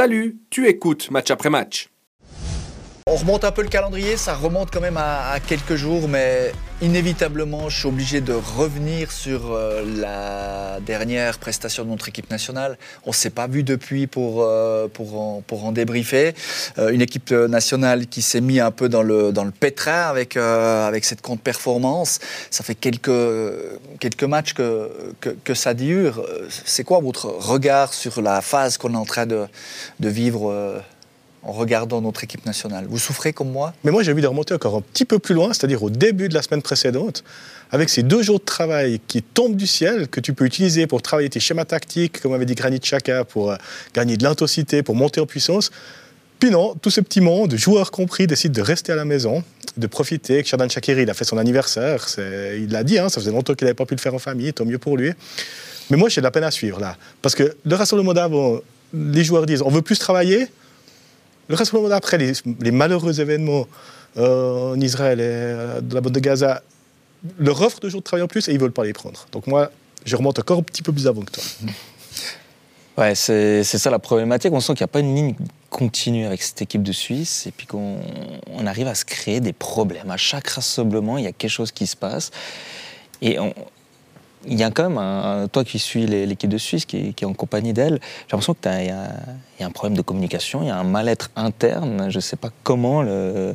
[0.00, 1.90] Salut, tu écoutes match après match.
[3.12, 7.68] On remonte un peu le calendrier, ça remonte quand même à, quelques jours, mais inévitablement,
[7.68, 12.78] je suis obligé de revenir sur euh, la dernière prestation de notre équipe nationale.
[13.04, 16.34] On ne s'est pas vu depuis pour, euh, pour, en, pour en débriefer.
[16.78, 20.36] Euh, une équipe nationale qui s'est mise un peu dans le, dans le pétrin avec,
[20.36, 22.20] avec cette contre-performance.
[22.52, 23.10] Ça fait quelques,
[23.98, 24.88] quelques matchs que,
[25.20, 26.24] que, que ça dure.
[26.64, 29.46] C'est quoi votre regard sur la phase qu'on est en train de,
[29.98, 30.80] de vivre
[31.42, 32.86] en regardant notre équipe nationale.
[32.88, 35.34] Vous souffrez comme moi Mais moi, j'ai envie de remonter encore un petit peu plus
[35.34, 37.24] loin, c'est-à-dire au début de la semaine précédente,
[37.70, 41.02] avec ces deux jours de travail qui tombent du ciel, que tu peux utiliser pour
[41.02, 43.56] travailler tes schémas tactiques, comme avait dit Granit Xhaka, pour euh,
[43.94, 45.70] gagner de l'intensité, pour monter en puissance.
[46.40, 49.42] Puis non, tout ce petit monde, joueurs compris, décide de rester à la maison,
[49.76, 50.42] de profiter.
[50.42, 53.66] Xherdan Shakiri, il a fait son anniversaire, il l'a dit, hein, ça faisait longtemps qu'il
[53.66, 55.12] n'avait pas pu le faire en famille, tant mieux pour lui.
[55.90, 56.96] Mais moi, j'ai de la peine à suivre là.
[57.20, 58.60] Parce que le rassemblement d'avant,
[58.94, 60.46] les joueurs disent on veut plus travailler,
[61.50, 63.66] le rassemblement après les, malheureux événements
[64.16, 66.62] euh, en Israël et euh, de la bande de Gaza
[67.38, 69.26] leur offre de jours de travail en plus et ils ne veulent pas les prendre.
[69.32, 69.70] Donc moi,
[70.04, 71.42] je remonte encore un petit peu plus avant que toi.
[72.98, 74.52] Ouais, c'est ça la problématique.
[74.52, 75.34] On sent qu'il n'y a pas une ligne
[75.70, 77.98] continue avec cette équipe de Suisse et puis qu'on
[78.48, 80.10] on arrive à se créer des problèmes.
[80.10, 82.30] À chaque rassemblement, il y a quelque chose qui se passe.
[83.22, 83.54] Et on,
[84.46, 87.34] il y a quand même, un, toi qui suis l'équipe de Suisse, qui, est en
[87.34, 90.84] compagnie d'elle, j'ai l'impression qu'il y, a un problème de communication, il y a un
[90.84, 92.10] mal-être interne.
[92.10, 93.54] Je ne sais pas comment, le,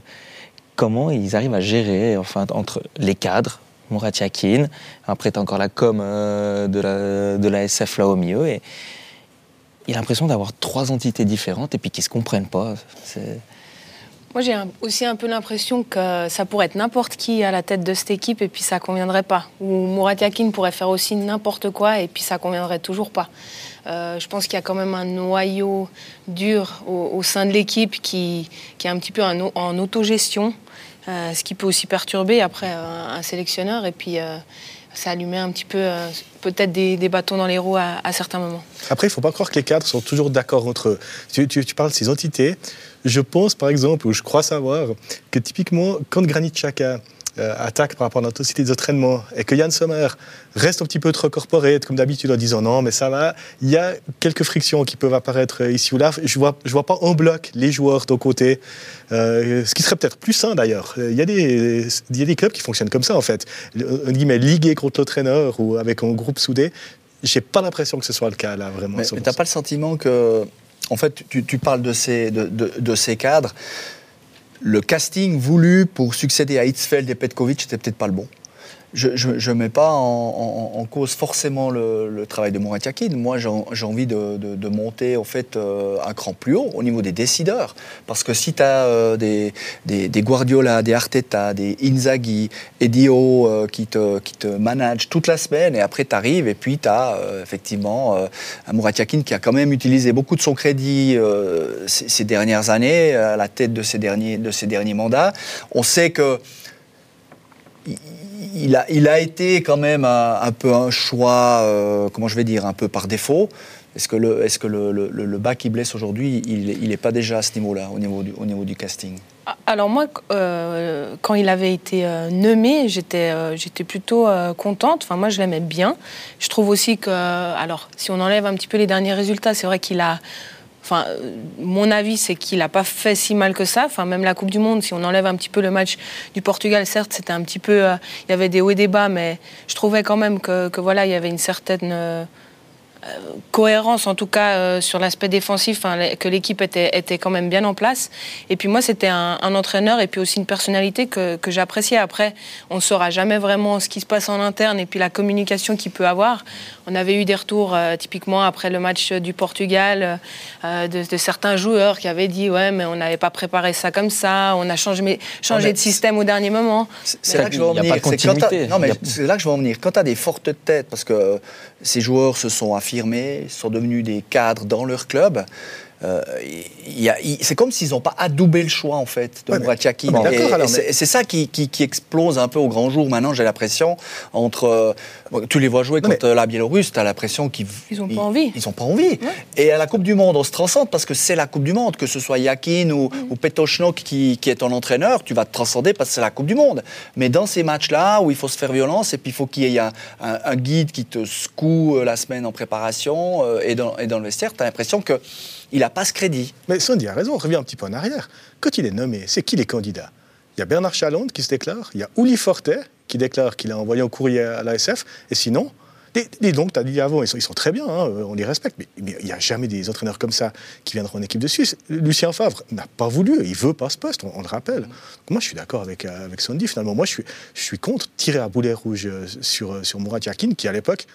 [0.76, 3.60] comment ils arrivent à gérer enfin, entre les cadres,
[3.92, 4.12] Murat
[5.08, 8.48] après tu as encore la com euh, de, la, de la SF là au milieu,
[8.48, 8.62] et
[9.88, 12.76] il a l'impression d'avoir trois entités différentes et puis qui ne se comprennent pas.
[14.36, 17.86] Moi, j'ai aussi un peu l'impression que ça pourrait être n'importe qui à la tête
[17.86, 19.46] de cette équipe et puis ça conviendrait pas.
[19.62, 23.30] Ou Murat Yakin pourrait faire aussi n'importe quoi et puis ça conviendrait toujours pas.
[23.88, 25.88] Euh, je pense qu'il y a quand même un noyau
[26.28, 28.50] dur au, sein de l'équipe qui,
[28.84, 30.54] est un petit peu en, autogestion,
[31.08, 34.38] euh, ce qui peut aussi perturber après un, sélectionneur et puis euh,
[34.96, 35.88] ça allumait un petit peu
[36.42, 38.64] peut-être des, bâtons dans les roues à, certains moments.
[38.90, 41.00] Après, il ne faut pas croire que les cadres sont toujours d'accord entre eux.
[41.32, 42.56] Tu, tu, tu parles de ces entités.
[43.04, 44.90] Je pense, par exemple, ou je crois savoir,
[45.32, 46.98] que typiquement, quand Granit Xhaka euh,
[47.38, 50.08] attaque par rapport à l'intensité des entraînements et que Yann Sommer
[50.56, 53.70] reste un petit peu trop corporate, comme d'habitude, en disant non, mais ça va, il
[53.70, 56.12] y a quelques frictions qui peuvent apparaître ici ou là.
[56.12, 58.60] Je ne vois, je vois pas en bloc les joueurs d'un côté,
[59.12, 60.94] euh, ce qui serait peut-être plus sain d'ailleurs.
[60.98, 63.46] Il y, a des, il y a des clubs qui fonctionnent comme ça, en fait.
[63.76, 66.72] On dit, mais liguer contre l'entraîneur ou avec un groupe soudé,
[67.24, 68.98] j'ai pas l'impression que ce soit le cas là, vraiment.
[68.98, 70.46] Mais, tu n'as pas le sentiment que
[70.90, 73.56] en fait, tu, parles de ces, de, ces cadres.
[74.62, 78.28] Le casting voulu pour succéder à Hitzfeld et Petkovic n'était peut-être pas le bon
[78.96, 83.10] je ne mets pas en, cause forcément le, travail de Mourad Yakin.
[83.16, 87.12] Moi, j'ai envie de, monter en fait, euh, un cran plus haut au niveau des
[87.12, 87.76] décideurs.
[88.08, 89.54] Parce que si tu as euh, des,
[89.86, 95.38] des, Guardiola, des Arteta, des Inzaghi, Edio euh, qui, te, qui te managent toute la
[95.38, 98.18] semaine et après tu arrives et puis tu as effectivement
[98.68, 101.18] un Mourad Yakin qui a quand même utilisé beaucoup de son crédit
[101.88, 105.34] ces, ces, dernières années à la tête de ces derniers, de ces derniers mandats.
[105.74, 106.40] On sait que
[107.88, 107.98] il
[108.76, 112.66] a, il a été quand même un, peu un choix, euh, comment je vais dire,
[112.66, 113.50] un peu par défaut.
[113.96, 117.42] Est-ce que le, est que le, bas qui blesse aujourd'hui, il n'est pas déjà à
[117.42, 119.18] ce niveau-là, au niveau du, au niveau du casting?
[119.46, 124.28] Ah, alors moi, euh, quand il avait été euh, nommé, j'étais j'étais plutôt
[124.58, 125.04] contente.
[125.04, 125.96] Enfin, moi, je l'aimais bien.
[126.40, 129.68] Je trouve aussi que, alors, si on enlève un petit peu les derniers résultats, c'est
[129.68, 130.20] vrai qu'il a
[130.86, 131.06] Enfin,
[131.58, 133.88] mon avis, c'est qu'il n'a pas fait si mal que ça.
[134.06, 135.98] Même la Coupe du Monde, si on enlève un petit peu le match
[136.36, 137.96] du Portugal, certes, c'était un petit peu, euh,
[138.28, 140.80] il y avait des hauts et des bas, mais je trouvais quand même que, que
[140.82, 142.26] voilà, il y avait une certaine euh, euh,
[143.52, 145.86] cohérence, en tout cas euh, sur l'aspect défensif,
[146.20, 148.10] que l'équipe était, était, quand même bien en place.
[148.50, 151.98] Et puis moi, c'était un, entraîneur et puis aussi une personnalité que, que j'appréciais.
[151.98, 152.34] Après,
[152.70, 155.78] on ne saura jamais vraiment ce qui se passe en interne et puis la communication
[155.78, 156.44] qu'il peut avoir.
[156.88, 160.20] On avait eu des retours, euh, typiquement après le match du Portugal,
[160.64, 164.56] de, certains joueurs qui avaient dit Ouais, mais on n'avait pas préparé ça comme ça,
[164.58, 166.88] on a changé, changé de système au dernier moment.
[167.22, 167.96] C'est là que je veux en venir.
[169.04, 169.78] C'est là que je veux en venir.
[169.80, 171.40] Quand tu as des fortes têtes, parce que
[171.82, 172.95] ces joueurs se sont affirmés,
[173.50, 175.46] sont devenus des cadres dans leur club.
[176.06, 176.22] Euh,
[177.42, 179.76] c'est comme s'ils n'ont pas adoubé le choix en fait de ouais,
[180.32, 181.50] et, c'est ça qui,
[181.80, 183.98] explose un peu au grand jour maintenant, j'ai l'impression.
[184.34, 187.68] Entre, euh, tu les vois jouer contre la Biélorusse, tu as l'impression qu'ils
[187.98, 188.52] n'ont pas envie.
[188.56, 189.20] Ils n'ont pas envie.
[189.58, 191.74] Et à la Coupe du Monde, on se transcende parce que c'est la Coupe du
[191.74, 193.94] Monde, que ce soit Yakin ou, mm.
[193.94, 196.56] qui, qui, est ton entraîneur, tu vas te transcender parce que c'est la Coupe du
[196.56, 196.84] Monde.
[197.16, 199.64] Mais dans ces matchs-là où il faut se faire violence et puis il faut qu'il
[199.64, 199.82] y ait
[200.22, 204.26] un, guide qui te secoue euh, la semaine en préparation et, dans, et dans le
[204.26, 205.20] vestiaire, tu as l'impression que
[205.72, 206.54] il n'a pas ce crédit.
[206.68, 208.30] Mais Sandy a raison, on revient un petit peu en arrière.
[208.60, 210.12] Quand il est nommé, c'est qui les candidats?
[210.58, 213.56] Il y a Bernard Chalonde qui se déclare, il y a Uli Fortet qui déclare
[213.56, 215.72] qu'il a envoyé un courrier à l'ASF, et sinon,
[216.42, 218.88] les, donc, tu as dit avant, ils sont, très bien, hein, on les respecte, mais
[218.98, 220.54] il n'y a jamais des entraîneurs comme ça
[220.86, 221.76] qui viendront en équipe de Suisse.
[221.90, 224.88] Lucien Favre n'a pas voulu, il veut pas ce poste, on, le rappelle.
[225.30, 226.96] moi, je suis d'accord avec, euh, avec Sandy, finalement.
[226.96, 227.22] Moi, je
[227.54, 231.06] suis, contre tirer à boulet rouge euh, sur, sur Murat Yakin, qui à l'époque,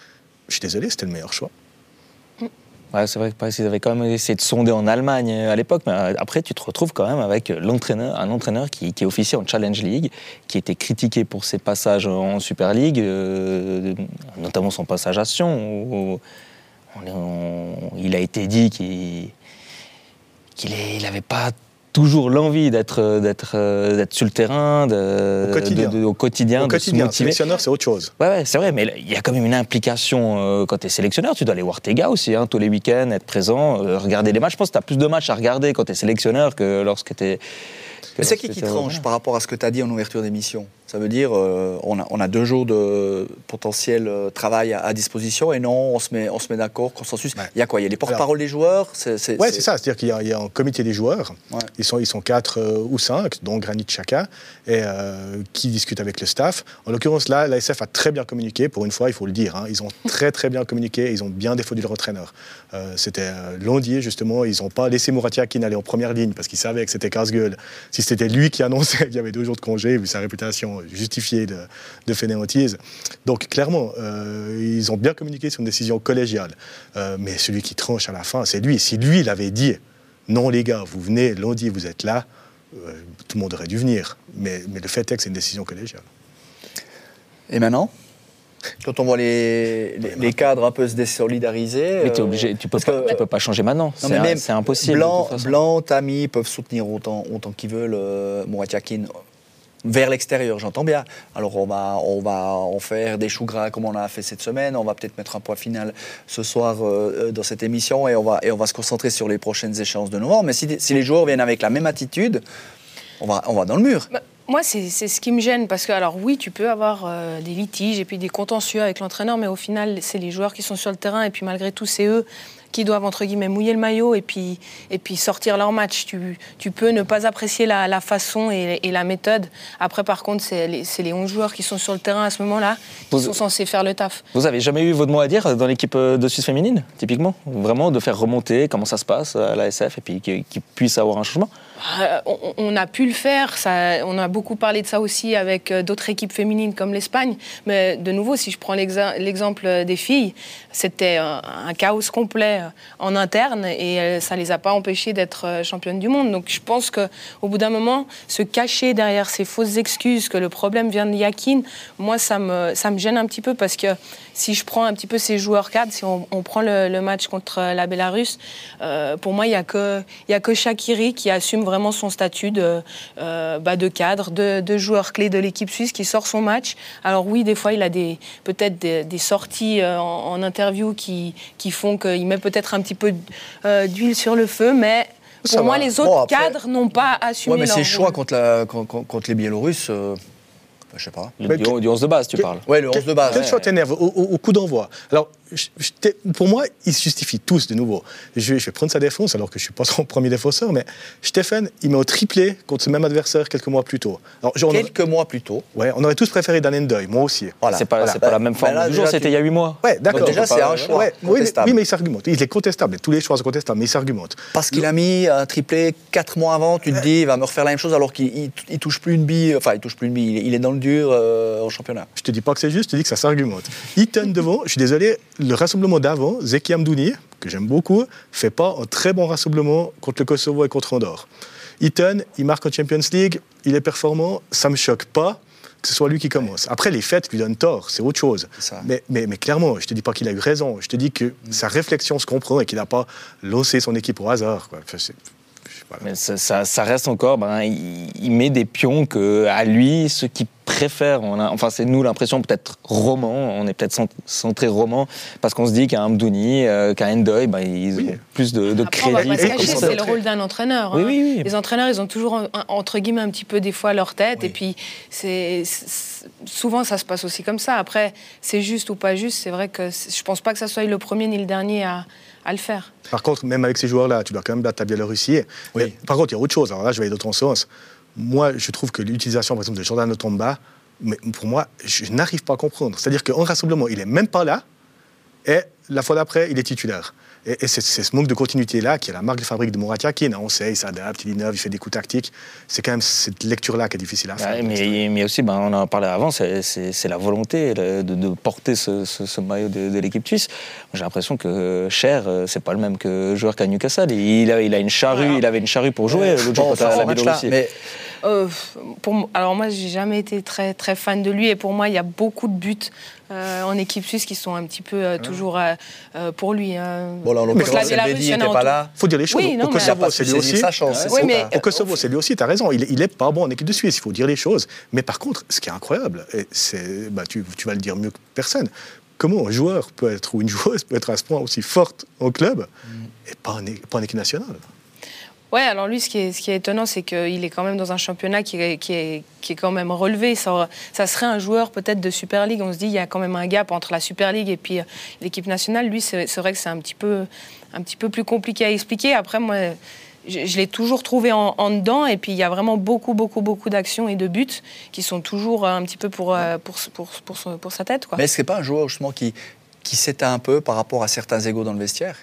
[0.47, 1.49] je suis désolé, c'était le meilleur choix.
[2.93, 5.93] C'est vrai qu'ils avaient quand même essayé de sonder en Allemagne euh, à l'époque, mais
[5.93, 9.47] euh, après, tu te retrouves quand même avec l'entraîneur, un entraîneur qui, qui officiait en
[9.47, 10.11] Challenge League,
[10.47, 13.93] qui était critiqué pour ses passages en Super League, euh,
[14.37, 16.19] notamment son passage à Sion, où,
[17.97, 18.69] il a été dit
[20.55, 20.71] qu'il
[21.01, 21.51] n'avait pas
[21.93, 26.13] toujours l'envie d'être euh, d'être euh, d'être sur le terrain, de, au quotidien, de, au
[26.13, 27.11] quotidien, au de se motiver.
[27.11, 28.13] Sélectionneur, c'est autre chose.
[28.19, 30.87] Ouais, ouais c'est vrai, mais il y a quand même une implication euh, quand tu
[30.87, 31.35] es sélectionneur.
[31.35, 34.39] Tu dois aller voir tes gars aussi, hein, tous les week-ends, être présent, regarder les
[34.39, 34.53] matchs.
[34.53, 36.81] Je pense que tu as plus de matchs à regarder quand tu es sélectionneur que
[36.81, 37.39] lorsque tu es.
[38.17, 40.21] Mais c'est qui qui tranche par rapport à ce que tu as dit en ouverture
[40.21, 40.67] d'émission?
[40.91, 44.91] Ça veut dire euh, on, a, on, a, deux jours de potentiel euh, travail à,
[44.91, 47.31] disposition et non, on se met, on se met d'accord, consensus.
[47.55, 47.79] Il y a quoi?
[47.79, 48.91] Il y a les porte-parole des joueurs?
[49.07, 49.77] Oui, c'est ça.
[49.77, 51.33] C'est-à-dire qu'il y, a un comité des joueurs.
[51.77, 54.27] Ils, sont, ils sont quatre euh, ou cinq, dont Granit Chaka,
[54.67, 54.81] et,
[55.53, 56.65] qui discutent avec le staff.
[56.85, 58.67] En l'occurrence, là, l'ASF a très bien communiqué.
[58.67, 59.55] Pour une fois, il faut le dire.
[59.55, 59.67] Hein.
[59.69, 61.09] ils ont très, très bien communiqué.
[61.13, 62.33] Ils ont bien défendu leur entraîneur.
[62.97, 63.31] c'était
[63.61, 64.43] lundi, justement.
[64.43, 67.09] Ils n'ont pas laissé Mouratia qui n'allait en première ligne parce qu'ils savaient que c'était
[67.09, 67.55] casse-gueule.
[67.91, 70.81] Si c'était lui qui annonçait qu'il y avait deux jours de congé, vu sa réputation
[70.91, 72.77] justifié de, fainéantise.
[73.25, 76.51] Donc clairement, euh, ils ont bien communiqué sur une décision collégiale.
[76.95, 78.79] Euh, mais celui qui tranche à la fin, c'est lui.
[78.79, 79.75] Si lui, il avait dit,
[80.27, 82.25] non les gars, vous venez, lundi, vous êtes là,
[82.75, 82.93] euh,
[83.27, 84.17] tout le monde aurait dû venir.
[84.35, 86.03] Mais le fait est que c'est une décision collégiale.
[87.49, 87.91] Et maintenant?
[88.85, 92.01] Quand on voit les, les, cadres un peu se désolidariser.
[92.03, 93.93] Mais es obligé, tu peux, pas, tu peux pas changer maintenant.
[93.95, 94.97] C'est impossible.
[94.97, 98.43] Blanc, Blanc, Tami peuvent soutenir autant, autant qu'ils veulent euh,
[99.83, 101.03] vers l'extérieur, j'entends bien.
[101.35, 104.41] Alors on va, on va en faire des choux gras comme on a fait cette
[104.41, 104.75] semaine.
[104.75, 105.93] On va peut-être mettre un point final
[106.27, 109.09] ce soir euh, euh, dans cette émission et on, va, et on va se concentrer
[109.09, 110.43] sur les prochaines échéances de novembre.
[110.43, 112.41] Mais si, les joueurs viennent avec la même attitude,
[113.21, 114.07] on va, on va dans le mur.
[114.11, 114.21] Bah,
[114.51, 117.51] moi, c'est ce qui me gêne parce que, alors oui, tu peux avoir euh, des
[117.51, 120.75] litiges et puis des contentieux avec l'entraîneur, mais au final, c'est les joueurs qui sont
[120.75, 122.25] sur le terrain et puis malgré tout, c'est eux
[122.73, 124.59] qui doivent entre guillemets mouiller le maillot et puis,
[124.89, 126.05] et puis sortir leur match.
[126.05, 129.47] Tu, tu peux ne pas apprécier la, la façon et, et, la méthode.
[129.79, 132.43] Après, par contre, c'est les, les, 11 joueurs qui sont sur le terrain à ce
[132.43, 132.77] moment-là
[133.09, 134.23] qui sont censés faire le taf.
[134.33, 137.35] Vous avez jamais eu votre mot à dire dans l'équipe de Suisse féminine, typiquement?
[137.45, 140.97] Vraiment de faire remonter comment ça se passe à la SF et puis qu'ils puisse
[140.97, 141.49] avoir un changement?
[141.49, 141.70] euh,
[142.57, 143.55] on, a pu le faire,
[144.05, 147.35] on a beaucoup parlé de ça aussi avec euh, d'autres équipes féminines comme l'Espagne,
[147.65, 150.33] mais de nouveau, si je prends l'exemple des filles,
[150.71, 151.41] c'était un,
[151.77, 152.69] chaos complet euh,
[152.99, 156.31] en interne et ça les a pas empêchées d'être championnes du monde.
[156.31, 160.49] Donc je pense qu'au bout d'un moment, se cacher derrière ces fausses excuses que le
[160.49, 161.61] problème vient de Yakin,
[161.97, 163.87] moi ça me, gêne un petit peu parce que
[164.33, 167.59] si je prends un petit peu ces joueurs cadres, si on, prend le, match contre
[167.59, 168.37] la Bélarus,
[169.21, 172.81] pour moi il n'y a, que, a que Shakiri qui assume vraiment son statut de,
[173.17, 176.75] euh, bah, de cadre, de, de, joueur clé de l'équipe suisse qui sort son match.
[177.05, 181.71] Alors oui, des fois, il a des, peut-être des, sorties euh, en, interview qui, qui
[181.71, 183.13] font qu'il met peut-être un petit peu
[183.63, 185.07] euh, d'huile sur le feu, mais
[185.49, 187.55] pour moi, les autres cadres n'ont pas assumé.
[187.55, 189.89] Ouais, mais ces choix contre, la, contre, les Biélorusses.
[190.95, 191.31] je sais pas.
[191.39, 192.59] Le, du, 11 de base, tu parles.
[192.67, 193.33] Oui, le 11 de base.
[193.33, 194.89] Quel choix t'énerve au, au, coup d'envoi?
[195.11, 195.29] Alors,
[196.33, 198.03] pour moi, ils se justifient tous de nouveau.
[198.35, 200.85] Je, vais prendre sa défense alors que je ne suis pas son premier défenseur, mais
[201.21, 204.19] Stéphane, il met au triplé contre ce même adversaire quelques mois plus tôt.
[204.41, 207.49] Alors, quelques mois plus tôt Ouais, on aurait tous préféré Dan Deuil, moi aussi.
[207.61, 207.77] Voilà.
[207.77, 209.77] C'est pas, pas la même forme du jour, c'était il y a 8 mois.
[209.83, 210.25] Ouais, d'accord.
[210.25, 211.41] Déjà, c'est un choix oui,
[211.73, 212.27] mais, il s'argumente.
[212.27, 212.99] Il est contestable.
[212.99, 214.35] Tous les choix sont contestables, mais il s'argumente.
[214.53, 217.43] Parce qu'il a mis un triplé 4 mois avant, tu te dis, il va me
[217.43, 219.55] refaire la même chose alors qu'il ne touche plus une bille.
[219.55, 220.41] Enfin, il touche plus une bille.
[220.45, 222.07] Il est dans le dur euh, en championnat.
[222.15, 223.63] Je te dis pas que c'est juste, je te dis que ça s'argumente.
[223.97, 228.75] Eaton devant, je suis désolé, le rassemblement d'avant Zeki Amdouni, que j'aime beaucoup, fait pas
[228.79, 231.27] un très bon rassemblement contre le Kosovo et contre Andorre.
[231.81, 235.41] Eaton, il marque en Champions League, il est performant, ça me choque pas
[235.81, 236.67] que ce soit lui qui commence.
[236.69, 238.47] Après, les fêtes lui donnent tort, c'est autre chose.
[238.85, 241.11] Mais, mais, mais, clairement, je te dis pas qu'il a eu raison, je te dis
[241.11, 241.51] que mm.
[241.51, 243.07] sa réflexion se comprend et qu'il n'a pas
[243.41, 244.69] lancé son équipe au hasard.
[244.69, 244.79] Quoi.
[246.03, 250.47] Mais ça, ça, reste encore, ben, il, met des pions que, à lui, ceux qui
[250.65, 255.07] préfère, on a, enfin c'est nous l'impression peut-être roman, on est peut-être centré roman,
[255.41, 258.83] parce qu'on se dit qu'un Amdouni, euh, qu'un Endoy, bah, ils ont plus de, de
[258.83, 259.35] Après, on va crédit.
[259.35, 260.93] pas se cacher, c'est le rôle d'un entraîneur.
[260.95, 261.05] Oui, hein.
[261.07, 261.43] oui, oui.
[261.43, 264.39] Les entraîneurs, ils ont toujours, entre guillemets, un petit peu des fois leur tête.
[264.41, 264.47] Oui.
[264.47, 264.75] Et puis,
[265.09, 265.63] c'est
[266.45, 267.75] souvent, ça se passe aussi comme ça.
[267.75, 270.83] Après, c'est juste ou pas juste, c'est vrai que je pense pas que ça soit
[270.83, 272.05] le premier ni le dernier à,
[272.45, 272.91] à le faire.
[273.09, 275.41] Par contre, même avec ces joueurs-là, tu dois quand même battre la Biélorussie.
[275.75, 275.83] Oui.
[275.85, 276.71] Mais par contre, il y a autre chose.
[276.71, 277.67] Alors là, je vais aller dans ton sens.
[278.15, 280.59] Moi, je trouve que l'utilisation, par exemple, de Jordan Tomba,
[281.01, 282.97] mais pour moi, je n'arrive pas à comprendre.
[282.99, 284.63] C'est-à-dire qu'en rassemblement, il est même pas là,
[285.45, 287.13] et la fois d'après, il est titulaire.
[287.45, 289.95] Et, et c'est ce manque de continuité-là qui est la marque de fabrique de Murat
[290.03, 290.31] Yakin.
[290.39, 292.31] On sait, il s'adapte, il innove, il fait des coups tactiques.
[292.67, 294.53] C'est quand même cette lecture-là qui est difficile à faire.
[294.55, 296.61] Ouais, mais, mais aussi, ben, on en parlait avant, c'est-
[297.09, 300.47] la volonté le- de, de porter ce, ce- ce maillot de, de l'équipe suisse.
[300.93, 304.11] J'ai l'impression que Cher, euh, c'est pas le même que joueur qu'à Newcastle.
[304.11, 306.69] Il a, il a une charrue, il avait une charrue pour jouer l'autre jour Bon,
[306.69, 307.49] contre la Biélorussie.
[308.23, 308.47] Euh,
[309.01, 311.93] pour, alors moi, j'ai jamais été très très fan de lui et pour moi, il
[311.93, 312.77] y a beaucoup de buts
[313.31, 315.73] euh, en équipe suisse qui sont un petit peu euh, toujours euh,
[316.15, 316.75] euh, pour lui.
[316.75, 317.15] hein.
[317.23, 318.91] bon, là, en l'occurrence, il n'était pas là.
[318.95, 319.41] faut dire les choses.
[319.43, 320.57] Oui, non, Au Il Kosovo, pas c'est lui aussi.
[320.57, 320.99] sa chance.
[321.03, 321.25] c'est Oui, ça.
[321.25, 322.71] mais- Au Kosovo, c'est lui aussi, tu as raison.
[322.71, 324.67] Il, il est pas bon en équipe de Suisse, il faut dire les choses.
[324.91, 326.45] Mais par contre, ce qui est incroyable, et
[327.09, 328.67] bah, tu, tu vas le dire mieux que personne,
[329.17, 332.05] comment un joueur peut être, ou une joueuse peut être à ce point aussi forte
[332.19, 332.67] au club
[333.29, 334.55] et pas en, é- pas en équipe nationale?
[335.51, 338.41] Ouais, alors lui, ce qui est, étonnant, c'est qu'il est quand même dans un championnat
[338.41, 339.23] qui est,
[339.57, 340.35] quand même relevé.
[340.35, 340.69] Ça,
[341.05, 342.61] serait un joueur peut-être de Super League.
[342.61, 344.55] On se dit, il y a quand même un gap entre la Super League et
[344.55, 344.83] puis euh,
[345.19, 345.87] l'équipe nationale.
[345.87, 347.27] Lui, c'est vrai que c'est un petit, peu,
[348.09, 349.13] plus compliqué à expliquer.
[349.13, 349.55] Après, moi,
[350.25, 352.05] je, l'ai toujours trouvé en, dedans.
[352.05, 354.61] Et puis, il y a vraiment beaucoup, beaucoup, beaucoup d'actions et de buts
[354.93, 356.57] qui sont toujours euh, un petit peu pour, euh,
[357.69, 358.07] sa tête.
[358.17, 359.33] Mais est-ce que c'est pas un joueur justement qui,
[359.83, 362.15] qui s'éteint un peu par rapport à certains égaux dans le vestiaire?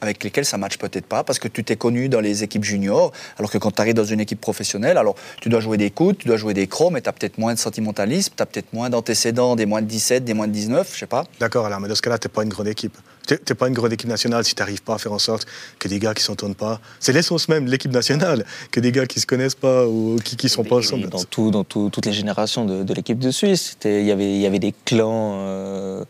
[0.00, 3.12] Avec lesquels ça matche peut-être pas, parce que tu t'es connu dans les équipes juniors,
[3.38, 6.18] alors que quand tu arrives dans une équipe professionnelle, alors tu dois jouer des coups,
[6.18, 8.72] tu dois jouer des crocs, mais tu as peut-être moins de sentimentalisme, tu as peut-être
[8.72, 11.24] moins d'antécédents, des moins de 17, des moins de 19, je sais pas.
[11.40, 12.96] D'accord, alors, mais dans ce cas-là, tu n'es pas une grande équipe.
[13.28, 15.46] Tu n'es pas une grande équipe nationale si tu n'arrives pas à faire en sorte
[15.78, 16.80] que des gars qui ne s'entendent pas.
[16.98, 20.16] C'est l'essence même de l'équipe nationale, que des gars qui ne se connaissent pas ou
[20.24, 21.08] qui ne sont pas Et ensemble.
[21.10, 24.30] Dans, tout, dans tout- toutes les générations de, de l'équipe de Suisse, il y avait,
[24.32, 25.34] il y avait des clans.
[25.44, 26.04] euh,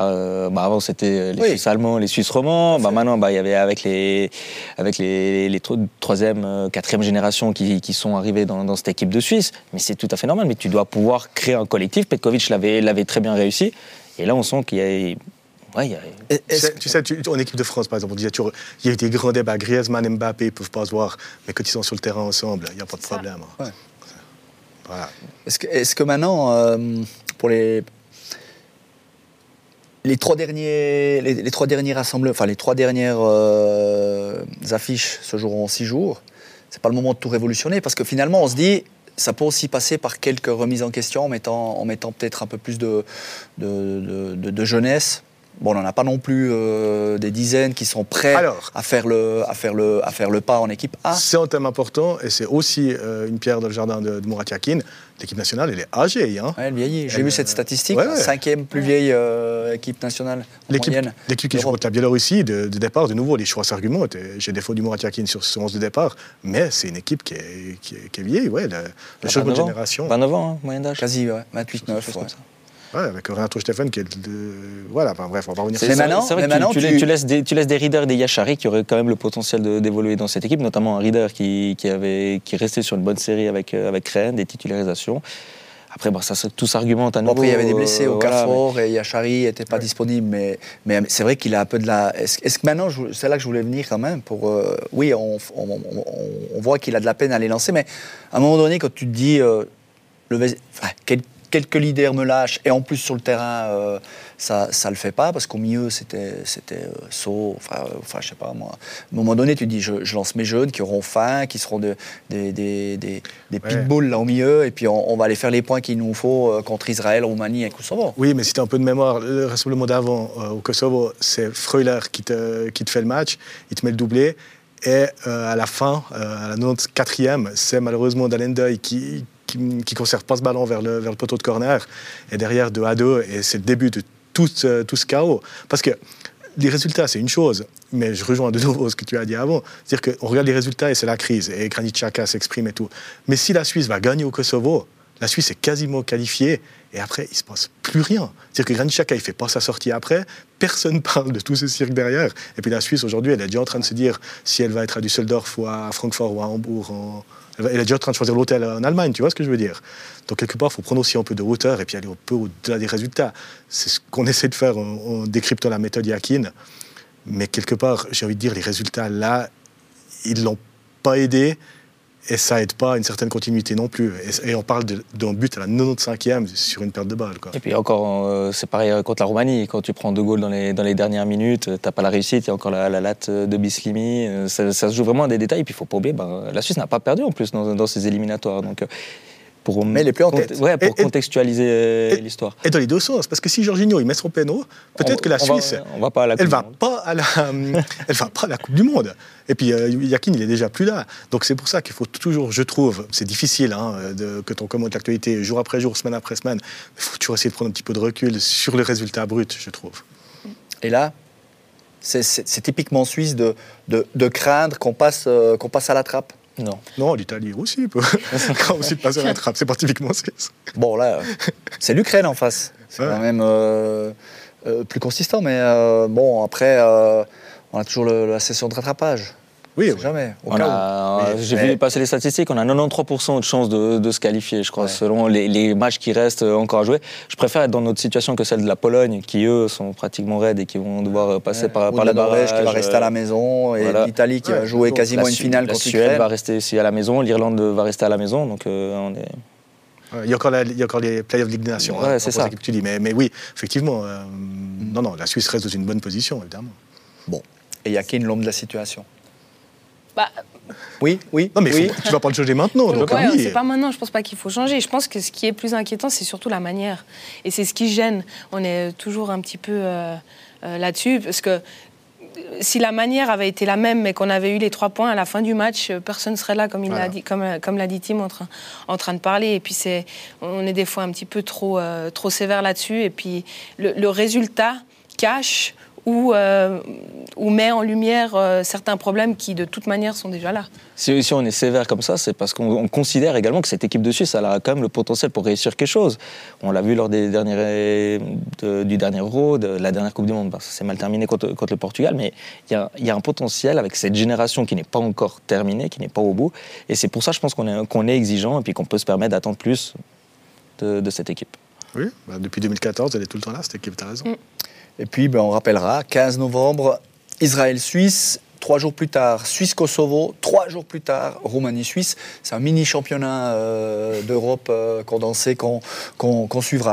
[0.00, 1.48] euh, bah avant, c'était les Oui.
[1.50, 2.78] Suisses allemands, les Suisses romans.
[2.78, 4.30] Bah maintenant, bah, il y avait avec les,
[4.76, 8.88] avec les, les tro- troisième, euh, quatrième génération qui, qui sont arrivés dans, dans cette
[8.88, 9.52] équipe de Suisse.
[9.72, 10.46] Mais c'est tout à fait normal.
[10.46, 12.06] Mais tu dois pouvoir créer un collectif.
[12.06, 13.72] Petkovic l'avait, l'avait très bien réussi.
[14.18, 15.16] Et là, on sent qu'il y a.
[15.76, 15.94] Ouais,
[16.30, 18.52] a- Tu sais, tu sais, tu- en équipe de France, par exemple, on disait toujours,
[18.82, 19.58] il y a eu des grands débats.
[19.58, 22.22] Griezmann et Mbappé ne peuvent pas se voir, mais quand ils sont sur le terrain
[22.22, 23.40] ensemble, il n'y a pas de problème.
[23.60, 23.66] Ouais.
[24.86, 25.10] Voilà.
[25.46, 26.78] Est-ce que, est-ce que maintenant, euh,
[27.36, 27.84] pour les,
[30.04, 35.36] les trois derniers, les, les trois derniers rassemblements, enfin les trois dernières euh, affiches se
[35.36, 36.22] joueront en six jours,
[36.70, 38.84] c'est pas le moment de tout révolutionner parce que finalement on se dit
[39.16, 42.46] ça peut aussi passer par quelques remises en question en mettant, en mettant peut-être un
[42.46, 43.04] peu plus de,
[43.58, 45.22] de, de- de- de jeunesse.
[45.60, 48.70] Bon, on n'en a pas non plus euh, des dizaines qui sont prêts Alors.
[48.76, 51.14] à, faire le, à, faire le, à faire le pas en équipe A.
[51.14, 54.28] C'est un thème important et c'est aussi euh, une pierre dans le jardin de, de
[54.28, 54.78] Murat Yakin.
[55.20, 56.38] L'équipe nationale, elle est âgée.
[56.38, 56.54] Hein.
[56.56, 57.08] Ouais, elle vieillit.
[57.08, 58.20] J'ai vu cette statistique, ouais, la ouais.
[58.20, 60.94] cinquième plus vieille euh, équipe nationale L'équipe
[61.28, 64.16] l'équipe qui joue contre la Biélorussie, de, de départ, de nouveau, les choix s'argumentent.
[64.38, 67.34] J'ai défaut du Murat Yakin sur ce 11 de départ, mais c'est une équipe qui
[67.34, 68.48] est, qui est, qui est vieille.
[68.48, 68.68] Ouais,
[69.26, 69.66] seconde 29 ans.
[69.66, 70.06] génération.
[70.06, 70.98] 29 ans, hein, moyenne d'âge.
[70.98, 71.64] Quasi, ouais, 28-9.
[71.86, 72.36] Quelque chose
[72.94, 73.00] ouais.
[73.00, 74.04] avec Renato Steffen qui est.
[74.04, 74.52] de-
[74.90, 75.96] Voilà, enfin, bref, on va revenir sur ça.
[75.96, 78.02] maintenant- vrai mais que tu- maintenant, tu, tu- tu laisses des, tu laisses des Reader
[78.02, 81.00] et des Yachari qui auraient quand même le potentiel d'évoluer dans cette équipe, notamment un
[81.00, 84.46] Reader qui, qui, avait, qui restait sur une bonne série avec, euh, avec Rennes, des
[84.46, 85.22] titularisations.
[85.90, 87.38] Après, bah, ça, tout s'argumente à Bon, nouveau.
[87.38, 90.26] après, il y avait des blessés euh, au voilà, Carrefour et Yachari n'était pas disponible,
[90.28, 92.12] mais, mais c'est vrai qu'il a un peu de la.
[92.14, 94.50] Est-ce que maintenant, c'est là que je voulais venir quand même pour.
[94.50, 96.04] euh, oui, on, on- on-
[96.56, 97.86] on voit qu'il a de la peine à les lancer, mais
[98.32, 99.40] à un moment donné, quand tu te dis.
[99.40, 99.64] euh,
[100.28, 103.98] le, Ves- enfin, quel- quelques leaders me lâchent et en plus sur le terrain, euh,
[104.36, 108.18] ça ça le fait pas parce qu'au milieu, c'était c'était euh, Sceaux, enfin, euh, enfin,
[108.20, 108.70] je sais pas moi.
[108.72, 108.74] À
[109.12, 111.78] un moment donné, tu dis je, je lance mes jeunes qui auront faim, qui seront
[111.78, 111.96] de-
[112.30, 113.68] des, des, des, des Ouais.
[113.68, 116.14] pitbulls là au milieu et puis on, on va aller faire les points qu'il nous
[116.14, 118.14] faut euh, contre Israël, Roumanie et Kosovo.
[118.16, 121.12] Oui, mais si tu as un peu de mémoire, le rassemblement d'avant euh, au Kosovo,
[121.20, 123.38] c'est Freuler qui te, qui te fait le match,
[123.70, 124.36] il te met le doublé.
[124.84, 130.36] Et à la fin, à la 94e, c'est malheureusement Dalendeuil qui qui ne conserve pas
[130.36, 131.86] ce ballon vers le, vers le poteau de corner.
[132.30, 134.02] Et derrière, 2 à 2, et c'est le début de
[134.32, 135.40] tout, tout ce chaos.
[135.68, 135.90] Parce que
[136.58, 139.36] les résultats, c'est une chose, mais je rejoins de nouveau ce que tu as dit
[139.36, 139.62] avant.
[139.84, 142.88] C'est-à-dire qu'on regarde les résultats et c'est la crise, et Granit Xhaka s'exprime et tout.
[143.28, 144.86] Mais si la Suisse va gagner au Kosovo,
[145.20, 146.60] La Suisse est quasiment qualifiée.
[146.92, 148.30] Et après, il ne se passe plus rien.
[148.52, 150.24] C'est-à-dire que Granit Xhaka, il fait pas sa sortie après.
[150.58, 152.32] Personne ne parle de tout ce cirque derrière.
[152.56, 154.72] Et puis la Suisse, aujourd'hui, elle est déjà en train de se dire si elle
[154.72, 157.24] va être à Düsseldorf ou à Francfort ou à Hambourg.
[157.58, 159.50] Elle est déjà en train de choisir l'hôtel en Allemagne, tu vois ce que je
[159.50, 159.82] veux dire
[160.28, 162.16] Donc quelque part, il faut prendre aussi un peu de hauteur et puis aller un
[162.26, 163.32] peu au-delà des résultats.
[163.68, 166.44] C'est ce qu'on essaie de faire en, décryptant la méthode Yakin.
[167.26, 169.50] Mais quelque part, j'ai envie de dire, les résultats là,
[170.24, 170.58] ils ne l'ont
[171.02, 171.58] pas aidé
[172.28, 174.12] et ça aide pas à une certaine continuité non plus.
[174.44, 177.36] Et, on parle d'un but à la 95e sur une perte de balle.
[177.54, 179.66] Et puis encore, euh, c'est pareil euh, contre la Roumanie.
[179.66, 182.02] Quand tu prends deux goals dans les, dans les dernières minutes, euh, tu n'as pas
[182.02, 184.28] la réussite, il y a encore la, latte de Bislimi.
[184.48, 185.60] Ça, se joue vraiment à des détails.
[185.60, 187.74] Et puis il faut pas oublier, ben, la Suisse n'a pas perdu en plus dans,
[187.74, 188.62] dans ces éliminatoires.
[188.62, 188.84] Donc,
[189.74, 190.58] pour, Mais les plus en tête.
[190.58, 192.56] Ouais, pour contextualiser l'histoire.
[192.64, 194.64] Et dans les deux sens, parce que si Jorginho il met son péno,
[194.96, 197.24] peut-être que la Suisse, on va pas à la elle va pas à la,
[198.08, 199.14] elle va pas à la Coupe du Monde.
[199.46, 201.06] Et puis euh, Yakin, il est déjà plus là.
[201.30, 204.66] Donc c'est pour ça qu'il faut toujours, je trouve, c'est difficile hein, de, que on
[204.66, 206.58] commente l'actualité jour après jour, semaine après semaine.
[206.96, 209.54] Il faut toujours essayer de prendre un petit peu de recul sur le résultat brut,
[209.60, 210.02] je trouve.
[210.82, 211.12] Et là,
[212.00, 213.54] c'est typiquement suisse de,
[213.88, 216.32] de, de craindre qu'on passe, euh, qu'on passe à la trappe.
[216.58, 216.78] Non.
[216.96, 218.00] Non, l'Italie aussi peut.
[218.66, 220.50] Quand aussi de passer à la trappe, c'est pas typiquement suisse.
[220.74, 221.20] Bon, là,
[221.78, 222.72] c'est l'Ukraine en face.
[222.88, 224.12] C'est quand même euh,
[224.88, 225.60] plus consistant, mais
[226.08, 226.80] bon, après,
[227.72, 229.34] on a toujours la session de rattrapage.
[229.78, 230.34] Oui, jamais.
[231.38, 234.88] J'ai vu passer les statistiques, on a 93% de chances de, se qualifier, je crois,
[234.88, 236.98] selon les, matchs qui restent encore à jouer.
[237.28, 240.38] Je préfère être dans notre situation que celle de la Pologne, qui eux sont pratiquement
[240.38, 243.10] raides et qui vont devoir passer par, par la Norvège qui va rester à la
[243.10, 246.78] maison et l'Italie qui va jouer quasiment une finale contre La Suède va rester ici
[246.78, 249.28] à la maison, l'Irlande va rester à la maison, donc euh, on est.
[250.24, 252.00] Il y, a encore il y a encore les Playoffs de Ligue des Nations.
[252.00, 252.48] Ouais, hein, c'est ça.
[252.48, 252.80] tu dis.
[252.80, 254.22] Mais, mais oui, effectivement, euh,
[254.80, 256.70] non, non, la Suisse reste dans une bonne position, évidemment.
[257.26, 257.42] Bon.
[257.84, 259.04] Et il y a qui l'homme de la situation
[260.18, 260.30] bah,
[261.00, 261.52] oui, oui.
[261.54, 261.92] Non, mais oui.
[262.04, 262.92] tu vas pas le changer maintenant.
[262.92, 263.92] Donc, c'est pas maintenant.
[263.92, 264.80] Je pense pas qu'il faut changer.
[264.80, 267.04] Je pense que ce qui est plus inquiétant, c'est surtout la manière.
[267.44, 268.24] Et c'est ce qui gêne.
[268.50, 270.16] On est toujours un petit peu euh,
[270.64, 271.20] euh, là-dessus.
[271.20, 271.60] Parce que
[272.60, 275.14] si la manière avait été la même, mais qu'on avait eu les trois points à
[275.14, 277.78] la fin du match, euh, personne ne serait là, comme il l'a dit, comme, comme
[277.78, 278.48] l'a dit Tim, en train,
[278.88, 279.54] en train de parler.
[279.54, 280.04] Et puis c'est,
[280.42, 281.78] on est des fois un petit peu trop,
[282.12, 283.02] trop sévère là-dessus.
[283.02, 283.44] Et puis
[283.76, 284.74] le, le résultat
[285.16, 285.74] cache
[286.06, 286.80] ou, euh,
[287.36, 290.66] ou met en lumière euh, certains problèmes qui, de toute manière, sont déjà là.
[290.96, 294.10] Si, on est sévère comme ça, c'est parce qu'on considère également que cette équipe de
[294.10, 296.18] Suisse, elle a quand même le potentiel pour réussir quelque chose.
[296.62, 298.18] On l'a vu lors des derniers,
[298.62, 300.52] du dernier Euro, de la dernière Coupe du Monde.
[300.52, 302.32] Ça s'est mal terminé contre, le Portugal, mais
[302.70, 306.08] il y, a, un potentiel avec cette génération qui n'est pas encore terminée, qui n'est
[306.08, 306.52] pas au bout.
[306.88, 308.98] Et c'est pour ça, je pense qu'on est, qu'on est exigeant et puis qu'on peut
[308.98, 309.94] se permettre d'attendre plus
[310.80, 311.56] de, cette équipe.
[311.94, 314.28] Oui, bah, depuis 2014, elle est tout le temps là, cette équipe, tu as raison.
[314.28, 314.36] Mm.
[314.98, 317.00] Et puis, ben, on rappellera, 15 novembre,
[317.40, 318.40] Israël-Suisse.
[318.60, 320.34] Trois jours plus tard, Suisse-Kosovo.
[320.40, 322.16] Trois jours plus tard, Roumanie-Suisse.
[322.42, 325.80] C'est un mini championnat euh, d'Europe euh, condensé qu'on
[326.60, 326.86] suivra.